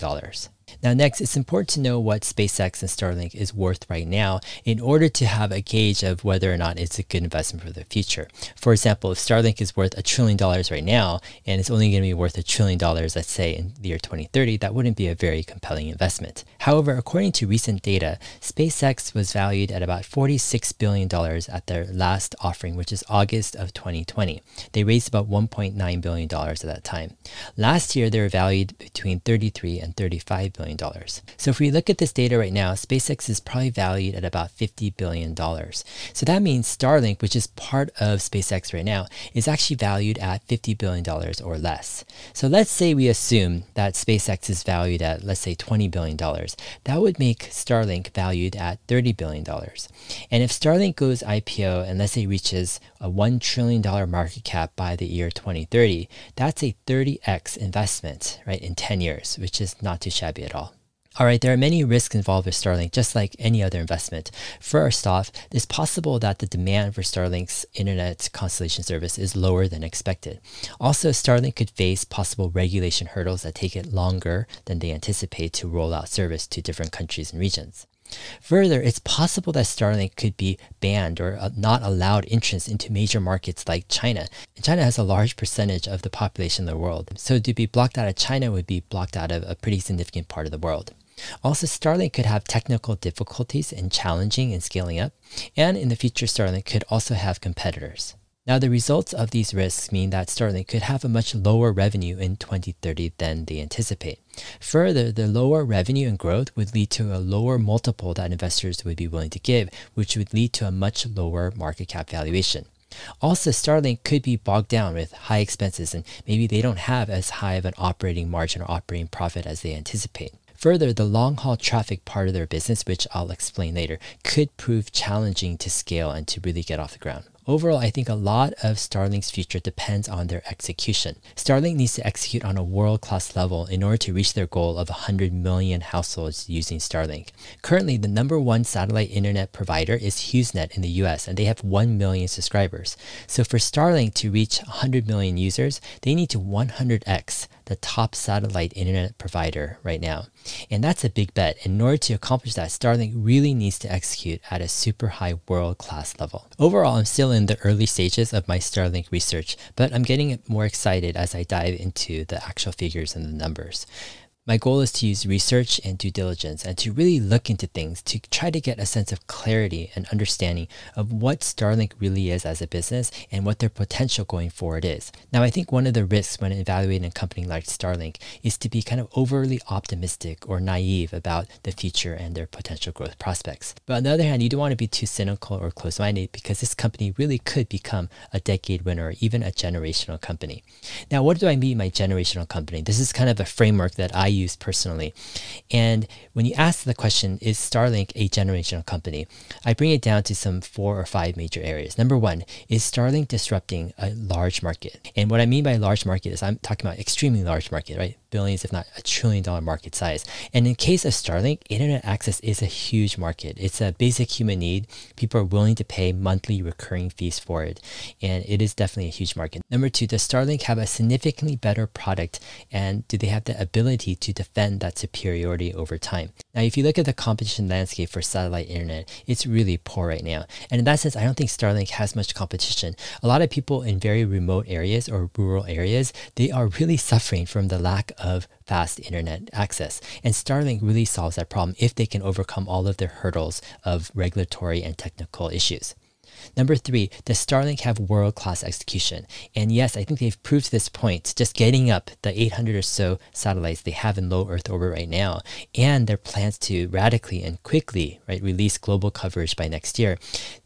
Now, 0.82 0.94
next, 0.94 1.20
it's 1.20 1.36
important 1.36 1.70
to 1.70 1.80
know 1.80 1.98
what 1.98 2.22
SpaceX 2.22 2.82
and 2.82 2.90
Starlink 2.90 3.34
is 3.34 3.54
worth 3.54 3.88
right 3.90 4.06
now 4.06 4.40
in 4.64 4.80
order 4.80 5.08
to 5.08 5.26
have 5.26 5.52
a 5.52 5.60
gauge 5.60 6.02
of 6.02 6.24
whether 6.24 6.52
or 6.52 6.56
not 6.56 6.78
it's 6.78 6.98
a 6.98 7.02
good 7.02 7.22
investment 7.22 7.64
for 7.64 7.72
the 7.72 7.84
future. 7.84 8.28
For 8.56 8.72
example, 8.72 9.12
if 9.12 9.18
Starlink 9.18 9.60
is 9.60 9.76
worth 9.76 9.96
a 9.96 10.02
trillion 10.02 10.36
dollars 10.36 10.70
right 10.70 10.84
now 10.84 11.20
and 11.46 11.60
it's 11.60 11.70
only 11.70 11.90
going 11.90 12.02
to 12.02 12.08
be 12.08 12.14
worth 12.14 12.38
a 12.38 12.42
trillion 12.42 12.78
dollars, 12.78 13.16
let's 13.16 13.30
say 13.30 13.54
in 13.54 13.74
the 13.80 13.88
year 13.88 13.98
2030, 13.98 14.56
that 14.58 14.74
wouldn't 14.74 14.96
be 14.96 15.08
a 15.08 15.14
very 15.14 15.42
compelling 15.42 15.88
investment. 15.88 16.44
However, 16.60 16.96
according 16.96 17.32
to 17.32 17.46
recent 17.46 17.82
data, 17.82 18.18
SpaceX 18.40 19.14
was 19.14 19.32
valued 19.32 19.70
at 19.72 19.82
about 19.82 20.02
$46 20.02 20.78
billion 20.78 21.08
at 21.48 21.66
their 21.66 21.86
last 21.86 22.34
offering, 22.40 22.76
which 22.76 22.92
is 22.92 23.04
August 23.08 23.56
of 23.56 23.74
2020. 23.74 24.42
They 24.72 24.84
raised 24.84 25.08
about 25.08 25.28
$1.9 25.28 26.00
billion 26.00 26.28
at 26.32 26.58
that 26.60 26.84
time. 26.84 27.16
Last 27.56 27.96
year, 27.96 28.10
they 28.10 28.20
were 28.20 28.28
valued 28.28 28.78
between 28.78 29.20
33 29.20 29.80
and 29.80 29.96
35 29.96 30.52
billion 30.52 30.61
So 31.36 31.50
if 31.50 31.58
we 31.58 31.70
look 31.70 31.90
at 31.90 31.98
this 31.98 32.12
data 32.12 32.38
right 32.38 32.52
now, 32.52 32.72
SpaceX 32.72 33.28
is 33.28 33.40
probably 33.40 33.70
valued 33.70 34.14
at 34.14 34.24
about 34.24 34.50
$50 34.50 34.96
billion. 34.96 35.36
So 35.36 36.26
that 36.26 36.42
means 36.42 36.76
Starlink, 36.76 37.20
which 37.22 37.36
is 37.36 37.46
part 37.48 37.90
of 38.00 38.20
SpaceX 38.20 38.72
right 38.72 38.84
now, 38.84 39.06
is 39.34 39.48
actually 39.48 39.76
valued 39.76 40.18
at 40.18 40.46
$50 40.46 40.76
billion 40.78 41.04
or 41.08 41.58
less. 41.58 42.04
So 42.32 42.48
let's 42.48 42.70
say 42.70 42.94
we 42.94 43.08
assume 43.08 43.64
that 43.74 43.94
SpaceX 43.94 44.48
is 44.50 44.62
valued 44.62 45.02
at, 45.02 45.22
let's 45.22 45.40
say, 45.40 45.54
$20 45.54 45.90
billion. 45.90 46.16
That 46.16 47.00
would 47.00 47.18
make 47.18 47.50
Starlink 47.50 48.12
valued 48.14 48.56
at 48.56 48.86
$30 48.86 49.16
billion. 49.16 49.44
And 50.30 50.42
if 50.42 50.50
Starlink 50.50 50.96
goes 50.96 51.22
IPO 51.22 51.88
and 51.88 51.98
let's 51.98 52.12
say 52.12 52.26
reaches 52.26 52.80
a 53.00 53.10
$1 53.10 53.40
trillion 53.40 53.82
market 54.10 54.44
cap 54.44 54.72
by 54.76 54.96
the 54.96 55.06
year 55.06 55.30
2030, 55.30 56.08
that's 56.36 56.62
a 56.62 56.76
30x 56.86 57.56
investment, 57.56 58.40
right, 58.46 58.60
in 58.60 58.74
10 58.74 59.00
years, 59.00 59.38
which 59.38 59.60
is 59.60 59.80
not 59.82 60.00
too 60.00 60.10
shabby 60.10 60.44
at 60.44 60.51
all. 60.51 60.51
All 61.18 61.26
right, 61.26 61.38
there 61.42 61.52
are 61.52 61.58
many 61.58 61.84
risks 61.84 62.14
involved 62.14 62.46
with 62.46 62.54
Starlink, 62.54 62.92
just 62.92 63.14
like 63.14 63.36
any 63.38 63.62
other 63.62 63.78
investment. 63.78 64.30
First 64.60 65.06
off, 65.06 65.30
it's 65.50 65.66
possible 65.66 66.18
that 66.18 66.38
the 66.38 66.46
demand 66.46 66.94
for 66.94 67.02
Starlink's 67.02 67.66
internet 67.74 68.30
constellation 68.32 68.82
service 68.82 69.18
is 69.18 69.36
lower 69.36 69.68
than 69.68 69.84
expected. 69.84 70.40
Also, 70.80 71.10
Starlink 71.10 71.54
could 71.54 71.68
face 71.68 72.04
possible 72.04 72.48
regulation 72.48 73.08
hurdles 73.08 73.42
that 73.42 73.54
take 73.54 73.76
it 73.76 73.92
longer 73.92 74.46
than 74.64 74.78
they 74.78 74.90
anticipate 74.90 75.52
to 75.52 75.68
roll 75.68 75.92
out 75.92 76.08
service 76.08 76.46
to 76.46 76.62
different 76.62 76.92
countries 76.92 77.30
and 77.30 77.40
regions. 77.40 77.86
Further, 78.42 78.80
it's 78.80 78.98
possible 78.98 79.52
that 79.52 79.66
Starlink 79.66 80.16
could 80.16 80.36
be 80.36 80.58
banned 80.80 81.20
or 81.20 81.36
uh, 81.40 81.50
not 81.56 81.82
allowed 81.82 82.26
entrance 82.30 82.68
into 82.68 82.92
major 82.92 83.20
markets 83.20 83.66
like 83.68 83.86
China. 83.88 84.26
China 84.62 84.84
has 84.84 84.98
a 84.98 85.02
large 85.02 85.36
percentage 85.36 85.86
of 85.86 86.02
the 86.02 86.10
population 86.10 86.68
of 86.68 86.74
the 86.74 86.78
world. 86.78 87.12
So 87.16 87.38
to 87.38 87.54
be 87.54 87.66
blocked 87.66 87.98
out 87.98 88.08
of 88.08 88.16
China 88.16 88.52
would 88.52 88.66
be 88.66 88.80
blocked 88.80 89.16
out 89.16 89.32
of 89.32 89.44
a 89.46 89.56
pretty 89.56 89.80
significant 89.80 90.28
part 90.28 90.46
of 90.46 90.52
the 90.52 90.58
world. 90.58 90.94
Also, 91.44 91.66
Starlink 91.66 92.12
could 92.12 92.26
have 92.26 92.44
technical 92.44 92.94
difficulties 92.94 93.72
in 93.72 93.90
challenging 93.90 94.52
and 94.52 94.62
scaling 94.62 94.98
up, 94.98 95.12
and 95.56 95.76
in 95.76 95.88
the 95.88 95.96
future, 95.96 96.26
Starlink 96.26 96.64
could 96.64 96.84
also 96.88 97.14
have 97.14 97.40
competitors. 97.40 98.14
Now, 98.46 98.58
the 98.58 98.70
results 98.70 99.12
of 99.12 99.30
these 99.30 99.54
risks 99.54 99.92
mean 99.92 100.10
that 100.10 100.26
Starlink 100.26 100.66
could 100.66 100.82
have 100.82 101.04
a 101.04 101.08
much 101.08 101.34
lower 101.34 101.72
revenue 101.72 102.18
in 102.18 102.36
2030 102.36 103.12
than 103.18 103.44
they 103.44 103.60
anticipate. 103.60 104.18
Further, 104.60 105.12
the 105.12 105.26
lower 105.26 105.64
revenue 105.64 106.08
and 106.08 106.18
growth 106.18 106.56
would 106.56 106.74
lead 106.74 106.90
to 106.90 107.14
a 107.14 107.18
lower 107.18 107.58
multiple 107.58 108.14
that 108.14 108.32
investors 108.32 108.84
would 108.84 108.96
be 108.96 109.08
willing 109.08 109.30
to 109.30 109.38
give, 109.38 109.68
which 109.94 110.16
would 110.16 110.32
lead 110.32 110.52
to 110.54 110.66
a 110.66 110.72
much 110.72 111.06
lower 111.06 111.52
market 111.54 111.88
cap 111.88 112.08
valuation. 112.10 112.66
Also, 113.20 113.50
Starlink 113.50 114.04
could 114.04 114.22
be 114.22 114.36
bogged 114.36 114.68
down 114.68 114.94
with 114.94 115.12
high 115.12 115.38
expenses 115.38 115.94
and 115.94 116.04
maybe 116.26 116.46
they 116.46 116.60
don't 116.60 116.78
have 116.78 117.08
as 117.08 117.30
high 117.40 117.54
of 117.54 117.64
an 117.64 117.74
operating 117.78 118.30
margin 118.30 118.62
or 118.62 118.70
operating 118.70 119.08
profit 119.08 119.46
as 119.46 119.62
they 119.62 119.74
anticipate. 119.74 120.32
Further, 120.56 120.92
the 120.92 121.04
long 121.04 121.36
haul 121.36 121.56
traffic 121.56 122.04
part 122.04 122.28
of 122.28 122.34
their 122.34 122.46
business, 122.46 122.84
which 122.86 123.08
I'll 123.12 123.32
explain 123.32 123.74
later, 123.74 123.98
could 124.22 124.56
prove 124.56 124.92
challenging 124.92 125.58
to 125.58 125.68
scale 125.68 126.10
and 126.10 126.28
to 126.28 126.40
really 126.40 126.62
get 126.62 126.78
off 126.78 126.92
the 126.92 126.98
ground. 126.98 127.24
Overall, 127.44 127.78
I 127.78 127.90
think 127.90 128.08
a 128.08 128.14
lot 128.14 128.52
of 128.62 128.76
Starlink's 128.76 129.32
future 129.32 129.58
depends 129.58 130.08
on 130.08 130.28
their 130.28 130.42
execution. 130.48 131.16
Starlink 131.34 131.74
needs 131.74 131.94
to 131.94 132.06
execute 132.06 132.44
on 132.44 132.56
a 132.56 132.62
world 132.62 133.00
class 133.00 133.34
level 133.34 133.66
in 133.66 133.82
order 133.82 133.96
to 133.96 134.12
reach 134.12 134.34
their 134.34 134.46
goal 134.46 134.78
of 134.78 134.88
100 134.88 135.32
million 135.32 135.80
households 135.80 136.48
using 136.48 136.78
Starlink. 136.78 137.30
Currently, 137.60 137.96
the 137.96 138.06
number 138.06 138.38
one 138.38 138.62
satellite 138.62 139.10
internet 139.10 139.52
provider 139.52 139.94
is 139.94 140.30
HughesNet 140.30 140.76
in 140.76 140.82
the 140.82 141.02
US, 141.02 141.26
and 141.26 141.36
they 141.36 141.46
have 141.46 141.64
1 141.64 141.98
million 141.98 142.28
subscribers. 142.28 142.96
So 143.26 143.42
for 143.42 143.58
Starlink 143.58 144.14
to 144.14 144.30
reach 144.30 144.60
100 144.60 145.08
million 145.08 145.36
users, 145.36 145.80
they 146.02 146.14
need 146.14 146.30
to 146.30 146.38
100x 146.38 147.48
the 147.66 147.76
top 147.76 148.14
satellite 148.14 148.72
internet 148.76 149.18
provider 149.18 149.78
right 149.82 150.00
now. 150.00 150.26
And 150.70 150.82
that's 150.82 151.04
a 151.04 151.10
big 151.10 151.34
bet. 151.34 151.64
In 151.64 151.80
order 151.80 151.96
to 151.98 152.14
accomplish 152.14 152.54
that, 152.54 152.70
Starlink 152.70 153.12
really 153.14 153.54
needs 153.54 153.78
to 153.80 153.92
execute 153.92 154.40
at 154.50 154.60
a 154.60 154.68
super 154.68 155.08
high 155.08 155.34
world 155.48 155.78
class 155.78 156.18
level. 156.18 156.48
Overall, 156.58 156.96
I'm 156.96 157.04
still 157.04 157.30
in 157.30 157.46
the 157.46 157.58
early 157.60 157.86
stages 157.86 158.32
of 158.32 158.48
my 158.48 158.58
Starlink 158.58 159.10
research, 159.10 159.56
but 159.76 159.92
I'm 159.92 160.02
getting 160.02 160.38
more 160.48 160.64
excited 160.64 161.16
as 161.16 161.34
I 161.34 161.44
dive 161.44 161.78
into 161.78 162.24
the 162.24 162.44
actual 162.44 162.72
figures 162.72 163.14
and 163.14 163.24
the 163.24 163.36
numbers. 163.36 163.86
My 164.44 164.56
goal 164.56 164.80
is 164.80 164.90
to 164.94 165.06
use 165.06 165.24
research 165.24 165.80
and 165.84 165.96
due 165.96 166.10
diligence 166.10 166.64
and 166.64 166.76
to 166.78 166.90
really 166.90 167.20
look 167.20 167.48
into 167.48 167.68
things 167.68 168.02
to 168.02 168.18
try 168.18 168.50
to 168.50 168.60
get 168.60 168.80
a 168.80 168.86
sense 168.86 169.12
of 169.12 169.28
clarity 169.28 169.92
and 169.94 170.04
understanding 170.08 170.66
of 170.96 171.12
what 171.12 171.42
Starlink 171.42 171.92
really 172.00 172.28
is 172.28 172.44
as 172.44 172.60
a 172.60 172.66
business 172.66 173.12
and 173.30 173.46
what 173.46 173.60
their 173.60 173.68
potential 173.68 174.24
going 174.24 174.50
forward 174.50 174.84
is. 174.84 175.12
Now, 175.32 175.44
I 175.44 175.50
think 175.50 175.70
one 175.70 175.86
of 175.86 175.94
the 175.94 176.04
risks 176.04 176.40
when 176.40 176.50
evaluating 176.50 177.06
a 177.06 177.12
company 177.12 177.46
like 177.46 177.66
Starlink 177.66 178.16
is 178.42 178.58
to 178.58 178.68
be 178.68 178.82
kind 178.82 179.00
of 179.00 179.06
overly 179.14 179.60
optimistic 179.70 180.48
or 180.48 180.58
naive 180.58 181.12
about 181.12 181.46
the 181.62 181.70
future 181.70 182.14
and 182.14 182.34
their 182.34 182.48
potential 182.48 182.92
growth 182.92 183.20
prospects. 183.20 183.76
But 183.86 183.98
on 183.98 184.02
the 184.02 184.10
other 184.10 184.24
hand, 184.24 184.42
you 184.42 184.48
don't 184.48 184.58
want 184.58 184.72
to 184.72 184.76
be 184.76 184.88
too 184.88 185.06
cynical 185.06 185.56
or 185.56 185.70
close 185.70 186.00
minded 186.00 186.32
because 186.32 186.58
this 186.58 186.74
company 186.74 187.14
really 187.16 187.38
could 187.38 187.68
become 187.68 188.08
a 188.32 188.40
decade 188.40 188.82
winner 188.82 189.10
or 189.10 189.14
even 189.20 189.44
a 189.44 189.52
generational 189.52 190.20
company. 190.20 190.64
Now, 191.12 191.22
what 191.22 191.38
do 191.38 191.46
I 191.46 191.54
mean 191.54 191.78
by 191.78 191.90
generational 191.90 192.48
company? 192.48 192.82
This 192.82 192.98
is 192.98 193.12
kind 193.12 193.30
of 193.30 193.38
a 193.38 193.44
framework 193.44 193.94
that 193.94 194.12
I 194.16 194.31
use 194.32 194.56
personally. 194.56 195.14
And 195.70 196.06
when 196.32 196.46
you 196.46 196.54
ask 196.54 196.84
the 196.84 196.94
question, 196.94 197.38
is 197.40 197.58
Starlink 197.58 198.12
a 198.14 198.28
generational 198.28 198.84
company? 198.84 199.26
I 199.64 199.74
bring 199.74 199.90
it 199.90 200.02
down 200.02 200.22
to 200.24 200.34
some 200.34 200.60
four 200.60 200.98
or 200.98 201.06
five 201.06 201.36
major 201.36 201.60
areas. 201.62 201.98
Number 201.98 202.16
one, 202.16 202.44
is 202.68 202.82
Starlink 202.82 203.28
disrupting 203.28 203.92
a 203.98 204.10
large 204.10 204.62
market? 204.62 205.10
And 205.16 205.30
what 205.30 205.40
I 205.40 205.46
mean 205.46 205.64
by 205.64 205.76
large 205.76 206.06
market 206.06 206.30
is 206.30 206.42
I'm 206.42 206.56
talking 206.56 206.86
about 206.86 206.98
extremely 206.98 207.42
large 207.42 207.70
market, 207.70 207.98
right? 207.98 208.16
billions, 208.32 208.64
if 208.64 208.72
not 208.72 208.86
a 208.96 209.02
trillion 209.02 209.44
dollar 209.44 209.60
market 209.60 209.94
size. 209.94 210.24
And 210.52 210.66
in 210.66 210.74
case 210.74 211.04
of 211.04 211.12
Starlink, 211.12 211.60
internet 211.68 212.04
access 212.04 212.40
is 212.40 212.60
a 212.60 212.66
huge 212.66 213.16
market. 213.16 213.56
It's 213.60 213.80
a 213.80 213.92
basic 213.92 214.40
human 214.40 214.58
need. 214.58 214.88
People 215.14 215.40
are 215.40 215.44
willing 215.44 215.76
to 215.76 215.84
pay 215.84 216.12
monthly 216.12 216.60
recurring 216.60 217.10
fees 217.10 217.38
for 217.38 217.62
it. 217.62 217.80
And 218.20 218.44
it 218.48 218.60
is 218.60 218.74
definitely 218.74 219.08
a 219.08 219.12
huge 219.12 219.36
market. 219.36 219.62
Number 219.70 219.88
two, 219.88 220.08
does 220.08 220.26
Starlink 220.26 220.62
have 220.62 220.78
a 220.78 220.86
significantly 220.86 221.54
better 221.54 221.86
product? 221.86 222.40
And 222.72 223.06
do 223.06 223.16
they 223.16 223.28
have 223.28 223.44
the 223.44 223.60
ability 223.60 224.16
to 224.22 224.32
defend 224.32 224.80
that 224.80 224.98
superiority 224.98 225.74
over 225.74 225.98
time? 225.98 226.32
Now, 226.54 226.62
if 226.62 226.76
you 226.76 226.82
look 226.82 226.98
at 226.98 227.06
the 227.06 227.12
competition 227.12 227.68
landscape 227.68 228.08
for 228.08 228.22
satellite 228.22 228.68
internet, 228.68 229.10
it's 229.26 229.46
really 229.46 229.76
poor 229.76 230.08
right 230.08 230.24
now. 230.24 230.46
And 230.70 230.78
in 230.78 230.84
that 230.86 231.00
sense, 231.00 231.16
I 231.16 231.24
don't 231.24 231.36
think 231.36 231.50
Starlink 231.50 231.90
has 231.90 232.16
much 232.16 232.34
competition. 232.34 232.94
A 233.22 233.26
lot 233.26 233.42
of 233.42 233.50
people 233.50 233.82
in 233.82 233.98
very 233.98 234.24
remote 234.24 234.66
areas 234.68 235.08
or 235.08 235.30
rural 235.36 235.64
areas, 235.66 236.12
they 236.36 236.50
are 236.50 236.68
really 236.68 236.96
suffering 236.96 237.46
from 237.46 237.68
the 237.68 237.78
lack 237.78 238.12
of 238.18 238.48
fast 238.66 239.00
internet 239.00 239.50
access. 239.52 240.00
And 240.22 240.34
Starlink 240.34 240.80
really 240.82 241.04
solves 241.04 241.36
that 241.36 241.50
problem 241.50 241.76
if 241.78 241.94
they 241.94 242.06
can 242.06 242.22
overcome 242.22 242.68
all 242.68 242.86
of 242.86 242.96
their 242.96 243.08
hurdles 243.08 243.60
of 243.84 244.10
regulatory 244.14 244.82
and 244.82 244.96
technical 244.96 245.48
issues. 245.48 245.94
Number 246.56 246.76
three, 246.76 247.10
does 247.24 247.44
Starlink 247.44 247.80
have 247.80 247.98
world 247.98 248.34
class 248.34 248.62
execution? 248.64 249.26
And 249.54 249.72
yes, 249.72 249.96
I 249.96 250.04
think 250.04 250.20
they've 250.20 250.42
proved 250.42 250.70
this 250.70 250.88
point 250.88 251.34
just 251.36 251.54
getting 251.54 251.90
up 251.90 252.10
the 252.22 252.40
800 252.40 252.76
or 252.76 252.82
so 252.82 253.18
satellites 253.32 253.82
they 253.82 253.90
have 253.92 254.18
in 254.18 254.28
low 254.28 254.48
Earth 254.48 254.70
orbit 254.70 254.90
right 254.92 255.08
now, 255.08 255.40
and 255.74 256.06
their 256.06 256.16
plans 256.16 256.58
to 256.58 256.88
radically 256.88 257.42
and 257.42 257.62
quickly 257.62 258.20
right, 258.28 258.42
release 258.42 258.78
global 258.78 259.10
coverage 259.10 259.56
by 259.56 259.68
next 259.68 259.98
year. 259.98 260.18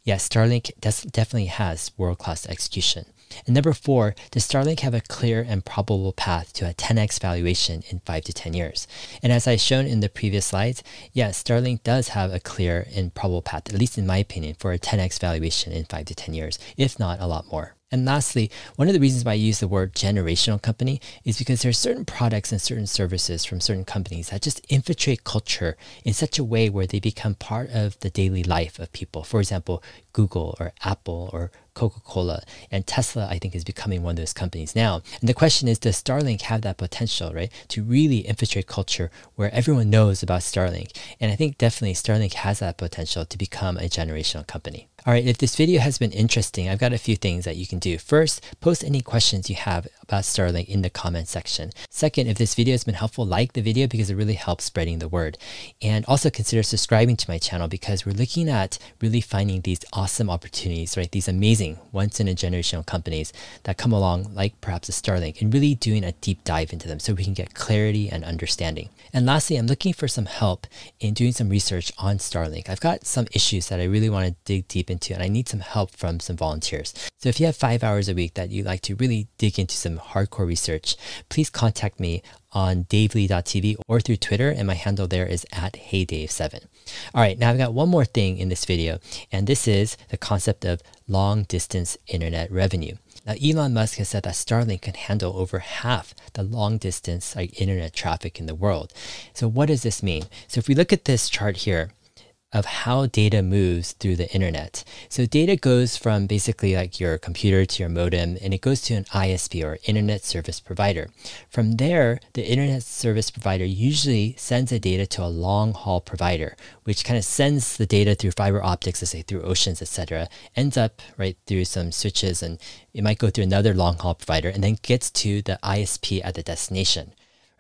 Yes, 0.04 0.28
Starlink 0.28 0.71
definitely 0.80 1.47
has 1.47 1.92
world 1.97 2.18
class 2.18 2.47
execution. 2.47 3.06
And 3.47 3.54
number 3.54 3.73
four, 3.73 4.14
does 4.30 4.47
Starlink 4.47 4.80
have 4.80 4.95
a 4.95 5.00
clear 5.00 5.45
and 5.47 5.64
probable 5.64 6.12
path 6.12 6.52
to 6.54 6.68
a 6.68 6.75
10x 6.75 7.21
valuation 7.21 7.83
in 7.90 8.00
five 8.00 8.25
to 8.25 8.33
10 8.33 8.54
years? 8.54 8.88
And 9.23 9.33
as 9.33 9.47
I 9.47 9.56
shown 9.56 9.87
in 9.87 10.00
the 10.00 10.09
previous 10.09 10.47
slides, 10.47 10.83
yes, 11.12 11.42
Starlink 11.42 11.83
does 11.83 12.09
have 12.09 12.33
a 12.33 12.40
clear 12.40 12.87
and 12.95 13.14
probable 13.14 13.42
path, 13.42 13.68
at 13.73 13.78
least 13.78 13.99
in 13.99 14.06
my 14.06 14.18
opinion, 14.18 14.56
for 14.59 14.73
a 14.73 14.78
10x 14.78 15.21
valuation 15.21 15.73
in 15.73 15.85
five 15.85 16.06
to 16.06 16.14
10 16.14 16.35
years, 16.35 16.59
if 16.76 16.99
not 16.99 17.21
a 17.21 17.26
lot 17.26 17.47
more. 17.50 17.75
And 17.93 18.05
lastly, 18.05 18.50
one 18.75 18.88
of 18.88 18.95
the 18.95 19.00
reasons 19.00 19.25
why 19.25 19.33
I 19.33 19.35
use 19.35 19.61
the 19.61 19.69
word 19.69 19.95
generational 19.95 20.61
company 20.61 21.00
is 21.25 21.38
because 21.38 21.62
there 21.62 21.71
are 21.71 21.73
certain 21.73 22.05
products 22.05 22.50
and 22.50 22.61
certain 22.61 22.88
services 22.88 23.45
from 23.45 23.61
certain 23.61 23.85
companies 23.85 24.31
that 24.31 24.43
just 24.43 24.61
infiltrate 24.69 25.23
culture 25.23 25.76
in 26.05 26.12
such 26.12 26.37
a 26.37 26.45
way 26.45 26.69
where 26.69 26.88
they 26.88 26.99
become 26.99 27.37
part 27.37 27.71
of 27.71 27.97
the 28.00 28.11
daily 28.11 28.43
life 28.43 28.81
of 28.81 28.93
people. 28.93 29.23
For 29.23 29.38
example, 29.38 29.85
Google 30.12 30.57
or 30.59 30.73
Apple 30.83 31.31
or 31.33 31.52
Coca 31.75 32.00
Cola. 32.00 32.43
And 32.73 32.88
Tesla, 32.88 33.28
I 33.31 33.38
think, 33.38 33.55
is 33.55 33.62
becoming 33.62 34.02
one 34.02 34.12
of 34.12 34.16
those 34.16 34.33
companies 34.33 34.75
now. 34.75 35.02
And 35.21 35.28
the 35.28 35.35
question 35.35 35.69
is, 35.69 35.78
does 35.78 36.02
Starlink 36.02 36.40
have 36.43 36.62
that 36.62 36.78
potential, 36.78 37.33
right, 37.33 37.52
to 37.69 37.85
really 37.85 38.19
infiltrate 38.19 38.66
culture 38.66 39.12
where 39.37 39.55
everyone 39.55 39.90
knows 39.90 40.25
about 40.25 40.40
Starlink? 40.40 40.97
And 41.21 41.31
I 41.31 41.37
think 41.37 41.57
definitely 41.57 41.95
Starlink 41.95 42.33
has 42.33 42.59
that 42.59 42.78
potential 42.78 43.25
to 43.25 43.38
become 43.38 43.76
a 43.76 43.83
generational 43.83 44.47
company. 44.47 44.88
All 45.06 45.12
right, 45.12 45.25
if 45.25 45.38
this 45.38 45.54
video 45.54 45.80
has 45.82 45.98
been 45.98 46.10
interesting, 46.10 46.68
I've 46.68 46.80
got 46.80 46.92
a 46.92 46.98
few 46.98 47.14
things 47.14 47.44
that 47.44 47.54
you 47.54 47.64
can 47.64 47.78
do. 47.78 47.96
First, 47.96 48.44
post 48.60 48.82
any 48.82 49.00
questions 49.00 49.48
you 49.48 49.54
have 49.54 49.86
about 50.02 50.25
Starlink 50.25 50.66
in 50.66 50.82
the 50.82 50.90
comment 50.90 51.28
section. 51.28 51.70
Second, 51.88 52.26
if 52.26 52.38
this 52.38 52.56
video 52.56 52.75
has 52.75 52.82
been 52.82 52.94
helpful, 52.94 53.25
like 53.25 53.52
the 53.52 53.60
video 53.60 53.86
because 53.86 54.10
it 54.10 54.16
really 54.16 54.34
helps 54.34 54.64
spreading 54.64 54.98
the 54.98 55.06
word. 55.06 55.38
And 55.80 56.04
also 56.06 56.28
consider 56.28 56.64
subscribing 56.64 57.16
to 57.18 57.30
my 57.30 57.38
channel 57.38 57.68
because 57.68 58.04
we're 58.04 58.16
looking 58.16 58.48
at 58.48 58.80
really 59.00 59.20
finding 59.20 59.60
these 59.60 59.78
awesome 59.92 60.28
opportunities, 60.28 60.96
right? 60.96 61.12
These 61.12 61.28
amazing 61.28 61.78
once 61.92 62.18
in 62.18 62.26
a 62.26 62.34
generational 62.34 62.84
companies 62.84 63.32
that 63.62 63.78
come 63.78 63.92
along, 63.92 64.34
like 64.34 64.60
perhaps 64.60 64.88
a 64.88 64.92
Starlink, 64.92 65.40
and 65.40 65.54
really 65.54 65.76
doing 65.76 66.02
a 66.02 66.12
deep 66.12 66.42
dive 66.42 66.72
into 66.72 66.88
them 66.88 66.98
so 66.98 67.14
we 67.14 67.22
can 67.22 67.32
get 67.32 67.54
clarity 67.54 68.08
and 68.10 68.25
understanding. 68.25 68.88
And 69.12 69.25
lastly, 69.25 69.54
I'm 69.54 69.68
looking 69.68 69.92
for 69.92 70.08
some 70.08 70.26
help 70.26 70.66
in 70.98 71.14
doing 71.14 71.30
some 71.30 71.48
research 71.48 71.92
on 71.96 72.18
Starlink. 72.18 72.68
I've 72.68 72.80
got 72.80 73.06
some 73.06 73.28
issues 73.32 73.68
that 73.68 73.78
I 73.78 73.84
really 73.84 74.10
want 74.10 74.26
to 74.26 74.34
dig 74.44 74.66
deep 74.66 74.90
into, 74.90 74.95
and 75.14 75.22
I 75.22 75.28
need 75.28 75.48
some 75.48 75.60
help 75.60 75.90
from 75.90 76.20
some 76.20 76.36
volunteers. 76.36 76.94
So 77.18 77.28
if 77.28 77.40
you 77.40 77.46
have 77.46 77.56
five 77.56 77.82
hours 77.82 78.08
a 78.08 78.14
week 78.14 78.34
that 78.34 78.50
you 78.50 78.62
like 78.62 78.80
to 78.82 78.96
really 78.96 79.28
dig 79.38 79.58
into 79.58 79.76
some 79.76 79.98
hardcore 79.98 80.46
research, 80.46 80.96
please 81.28 81.50
contact 81.50 82.00
me 82.00 82.22
on 82.52 82.84
davelee.tv 82.84 83.76
or 83.86 84.00
through 84.00 84.16
Twitter, 84.16 84.50
and 84.50 84.66
my 84.66 84.74
handle 84.74 85.06
there 85.06 85.26
is 85.26 85.46
at 85.52 85.74
heydave7. 85.74 86.64
All 87.14 87.20
right, 87.20 87.38
now 87.38 87.50
I've 87.50 87.58
got 87.58 87.74
one 87.74 87.90
more 87.90 88.04
thing 88.04 88.38
in 88.38 88.48
this 88.48 88.64
video, 88.64 88.98
and 89.30 89.46
this 89.46 89.68
is 89.68 89.96
the 90.08 90.16
concept 90.16 90.64
of 90.64 90.82
long 91.06 91.42
distance 91.44 91.98
internet 92.06 92.50
revenue. 92.50 92.96
Now, 93.26 93.34
Elon 93.44 93.74
Musk 93.74 93.98
has 93.98 94.08
said 94.08 94.22
that 94.22 94.34
Starlink 94.34 94.82
can 94.82 94.94
handle 94.94 95.36
over 95.36 95.58
half 95.58 96.14
the 96.34 96.44
long 96.44 96.78
distance 96.78 97.34
like, 97.34 97.60
internet 97.60 97.92
traffic 97.92 98.38
in 98.38 98.46
the 98.46 98.54
world. 98.54 98.92
So, 99.34 99.48
what 99.48 99.66
does 99.66 99.82
this 99.82 100.00
mean? 100.02 100.24
So, 100.46 100.60
if 100.60 100.68
we 100.68 100.76
look 100.76 100.92
at 100.92 101.06
this 101.06 101.28
chart 101.28 101.58
here, 101.58 101.90
of 102.56 102.64
how 102.64 103.04
data 103.04 103.42
moves 103.42 103.92
through 103.92 104.16
the 104.16 104.32
internet. 104.32 104.82
So 105.10 105.26
data 105.26 105.56
goes 105.56 105.98
from 105.98 106.26
basically 106.26 106.75
like 106.75 106.98
your 106.98 107.18
computer 107.18 107.66
to 107.66 107.82
your 107.82 107.90
modem 107.90 108.38
and 108.40 108.54
it 108.54 108.62
goes 108.62 108.80
to 108.82 108.94
an 108.94 109.04
ISP 109.04 109.62
or 109.62 109.78
internet 109.84 110.25
service 110.25 110.58
provider. 110.58 111.10
From 111.50 111.72
there, 111.72 112.18
the 112.32 112.48
internet 112.50 112.82
service 112.82 113.30
provider 113.30 113.66
usually 113.66 114.34
sends 114.38 114.70
the 114.70 114.80
data 114.80 115.04
to 115.06 115.22
a 115.22 115.28
long 115.28 115.75
haul 115.75 116.00
provider, 116.00 116.56
which 116.84 117.04
kind 117.04 117.18
of 117.18 117.25
sends 117.25 117.76
the 117.76 117.84
data 117.84 118.14
through 118.14 118.30
fiber 118.30 118.64
optics, 118.64 119.02
let's 119.02 119.10
say 119.10 119.20
through 119.20 119.42
oceans, 119.42 119.82
etc., 119.82 120.26
ends 120.56 120.78
up 120.78 121.02
right 121.18 121.36
through 121.46 121.66
some 121.66 121.92
switches 121.92 122.42
and 122.42 122.58
it 122.94 123.04
might 123.04 123.18
go 123.18 123.28
through 123.28 123.44
another 123.44 123.75
long 123.75 123.98
haul 123.98 124.14
provider 124.14 124.48
and 124.48 124.64
then 124.64 124.78
gets 124.80 125.10
to 125.10 125.42
the 125.42 125.58
ISP 125.62 126.22
at 126.25 126.34
the 126.34 126.42
destination 126.42 127.12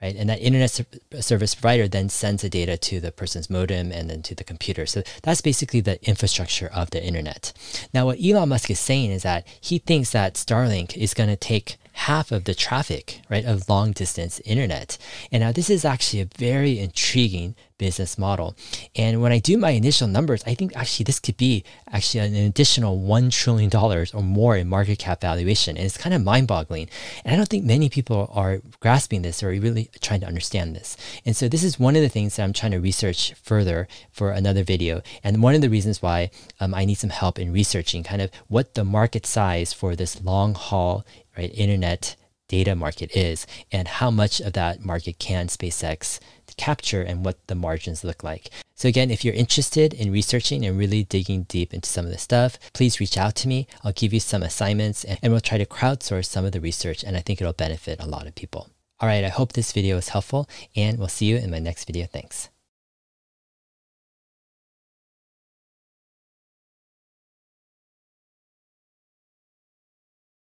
right? 0.02 0.14
And 0.16 0.28
that 0.28 0.40
internet 0.40 0.80
service 1.20 1.54
provider 1.54 1.88
then 1.88 2.08
sends 2.08 2.42
the 2.42 2.48
data 2.48 2.76
to 2.76 3.00
the 3.00 3.12
person's 3.12 3.48
modem 3.48 3.92
and 3.92 4.10
then 4.10 4.22
to 4.22 4.34
the 4.34 4.44
computer. 4.44 4.86
So 4.86 5.02
that's 5.22 5.40
basically 5.40 5.80
the 5.80 6.04
infrastructure 6.06 6.68
of 6.68 6.90
the 6.90 7.02
internet. 7.02 7.52
Now, 7.94 8.06
what 8.06 8.18
Elon 8.22 8.48
Musk 8.48 8.70
is 8.70 8.80
saying 8.80 9.10
is 9.10 9.22
that 9.22 9.46
he 9.60 9.78
thinks 9.78 10.10
that 10.12 10.34
Starlink 10.34 10.96
is 10.96 11.14
going 11.14 11.30
to 11.30 11.36
take 11.36 11.76
half 11.96 12.30
of 12.30 12.44
the 12.44 12.54
traffic, 12.54 13.22
right, 13.30 13.44
of 13.46 13.68
long 13.68 13.92
distance 13.92 14.38
internet. 14.44 14.98
And 15.32 15.40
now 15.40 15.50
this 15.50 15.70
is 15.70 15.84
actually 15.84 16.20
a 16.20 16.28
very 16.36 16.78
intriguing 16.78 17.54
business 17.78 18.18
model. 18.18 18.54
And 18.94 19.20
when 19.20 19.32
I 19.32 19.38
do 19.38 19.56
my 19.58 19.70
initial 19.70 20.06
numbers, 20.06 20.42
I 20.46 20.54
think 20.54 20.76
actually 20.76 21.04
this 21.04 21.20
could 21.20 21.36
be 21.36 21.64
actually 21.90 22.20
an 22.20 22.34
additional 22.34 22.98
$1 22.98 23.30
trillion 23.30 23.70
or 23.74 24.22
more 24.22 24.56
in 24.56 24.68
market 24.68 24.98
cap 24.98 25.20
valuation. 25.20 25.76
And 25.76 25.86
it's 25.86 25.96
kind 25.96 26.14
of 26.14 26.22
mind 26.22 26.48
boggling. 26.48 26.88
And 27.24 27.34
I 27.34 27.36
don't 27.36 27.48
think 27.48 27.64
many 27.64 27.88
people 27.88 28.30
are 28.32 28.60
grasping 28.80 29.22
this 29.22 29.42
or 29.42 29.48
really 29.48 29.90
trying 30.00 30.20
to 30.20 30.26
understand 30.26 30.76
this. 30.76 30.96
And 31.24 31.36
so 31.36 31.48
this 31.48 31.64
is 31.64 31.78
one 31.78 31.96
of 31.96 32.02
the 32.02 32.08
things 32.08 32.36
that 32.36 32.44
I'm 32.44 32.52
trying 32.52 32.72
to 32.72 32.78
research 32.78 33.34
further 33.42 33.88
for 34.10 34.30
another 34.30 34.64
video. 34.64 35.02
And 35.24 35.42
one 35.42 35.54
of 35.54 35.60
the 35.60 35.70
reasons 35.70 36.02
why 36.02 36.30
um, 36.60 36.74
I 36.74 36.84
need 36.84 36.98
some 36.98 37.10
help 37.10 37.38
in 37.38 37.52
researching 37.52 38.02
kind 38.02 38.22
of 38.22 38.30
what 38.48 38.74
the 38.74 38.84
market 38.84 39.26
size 39.26 39.72
for 39.72 39.96
this 39.96 40.22
long 40.22 40.54
haul 40.54 41.04
right 41.36 41.50
internet 41.54 42.16
data 42.48 42.76
market 42.76 43.14
is 43.16 43.46
and 43.72 43.88
how 43.88 44.10
much 44.10 44.40
of 44.40 44.52
that 44.52 44.84
market 44.84 45.18
can 45.18 45.48
SpaceX 45.48 46.20
capture 46.56 47.02
and 47.02 47.24
what 47.24 47.46
the 47.46 47.54
margins 47.54 48.04
look 48.04 48.24
like. 48.24 48.50
So 48.74 48.88
again, 48.88 49.10
if 49.10 49.24
you're 49.24 49.34
interested 49.34 49.94
in 49.94 50.12
researching 50.12 50.64
and 50.64 50.78
really 50.78 51.04
digging 51.04 51.44
deep 51.44 51.72
into 51.72 51.88
some 51.88 52.04
of 52.04 52.10
this 52.10 52.22
stuff, 52.22 52.58
please 52.72 53.00
reach 53.00 53.16
out 53.16 53.34
to 53.36 53.48
me. 53.48 53.66
I'll 53.84 53.92
give 53.92 54.12
you 54.12 54.20
some 54.20 54.42
assignments 54.42 55.04
and 55.04 55.32
we'll 55.32 55.40
try 55.40 55.58
to 55.58 55.66
crowdsource 55.66 56.26
some 56.26 56.44
of 56.44 56.52
the 56.52 56.60
research 56.60 57.02
and 57.02 57.16
I 57.16 57.20
think 57.20 57.40
it'll 57.40 57.52
benefit 57.52 58.00
a 58.00 58.06
lot 58.06 58.26
of 58.26 58.34
people. 58.34 58.70
All 59.00 59.08
right, 59.08 59.24
I 59.24 59.28
hope 59.28 59.52
this 59.52 59.72
video 59.72 59.96
was 59.96 60.10
helpful 60.10 60.48
and 60.74 60.98
we'll 60.98 61.08
see 61.08 61.26
you 61.26 61.36
in 61.36 61.50
my 61.50 61.58
next 61.58 61.84
video. 61.84 62.06
Thanks. 62.06 62.48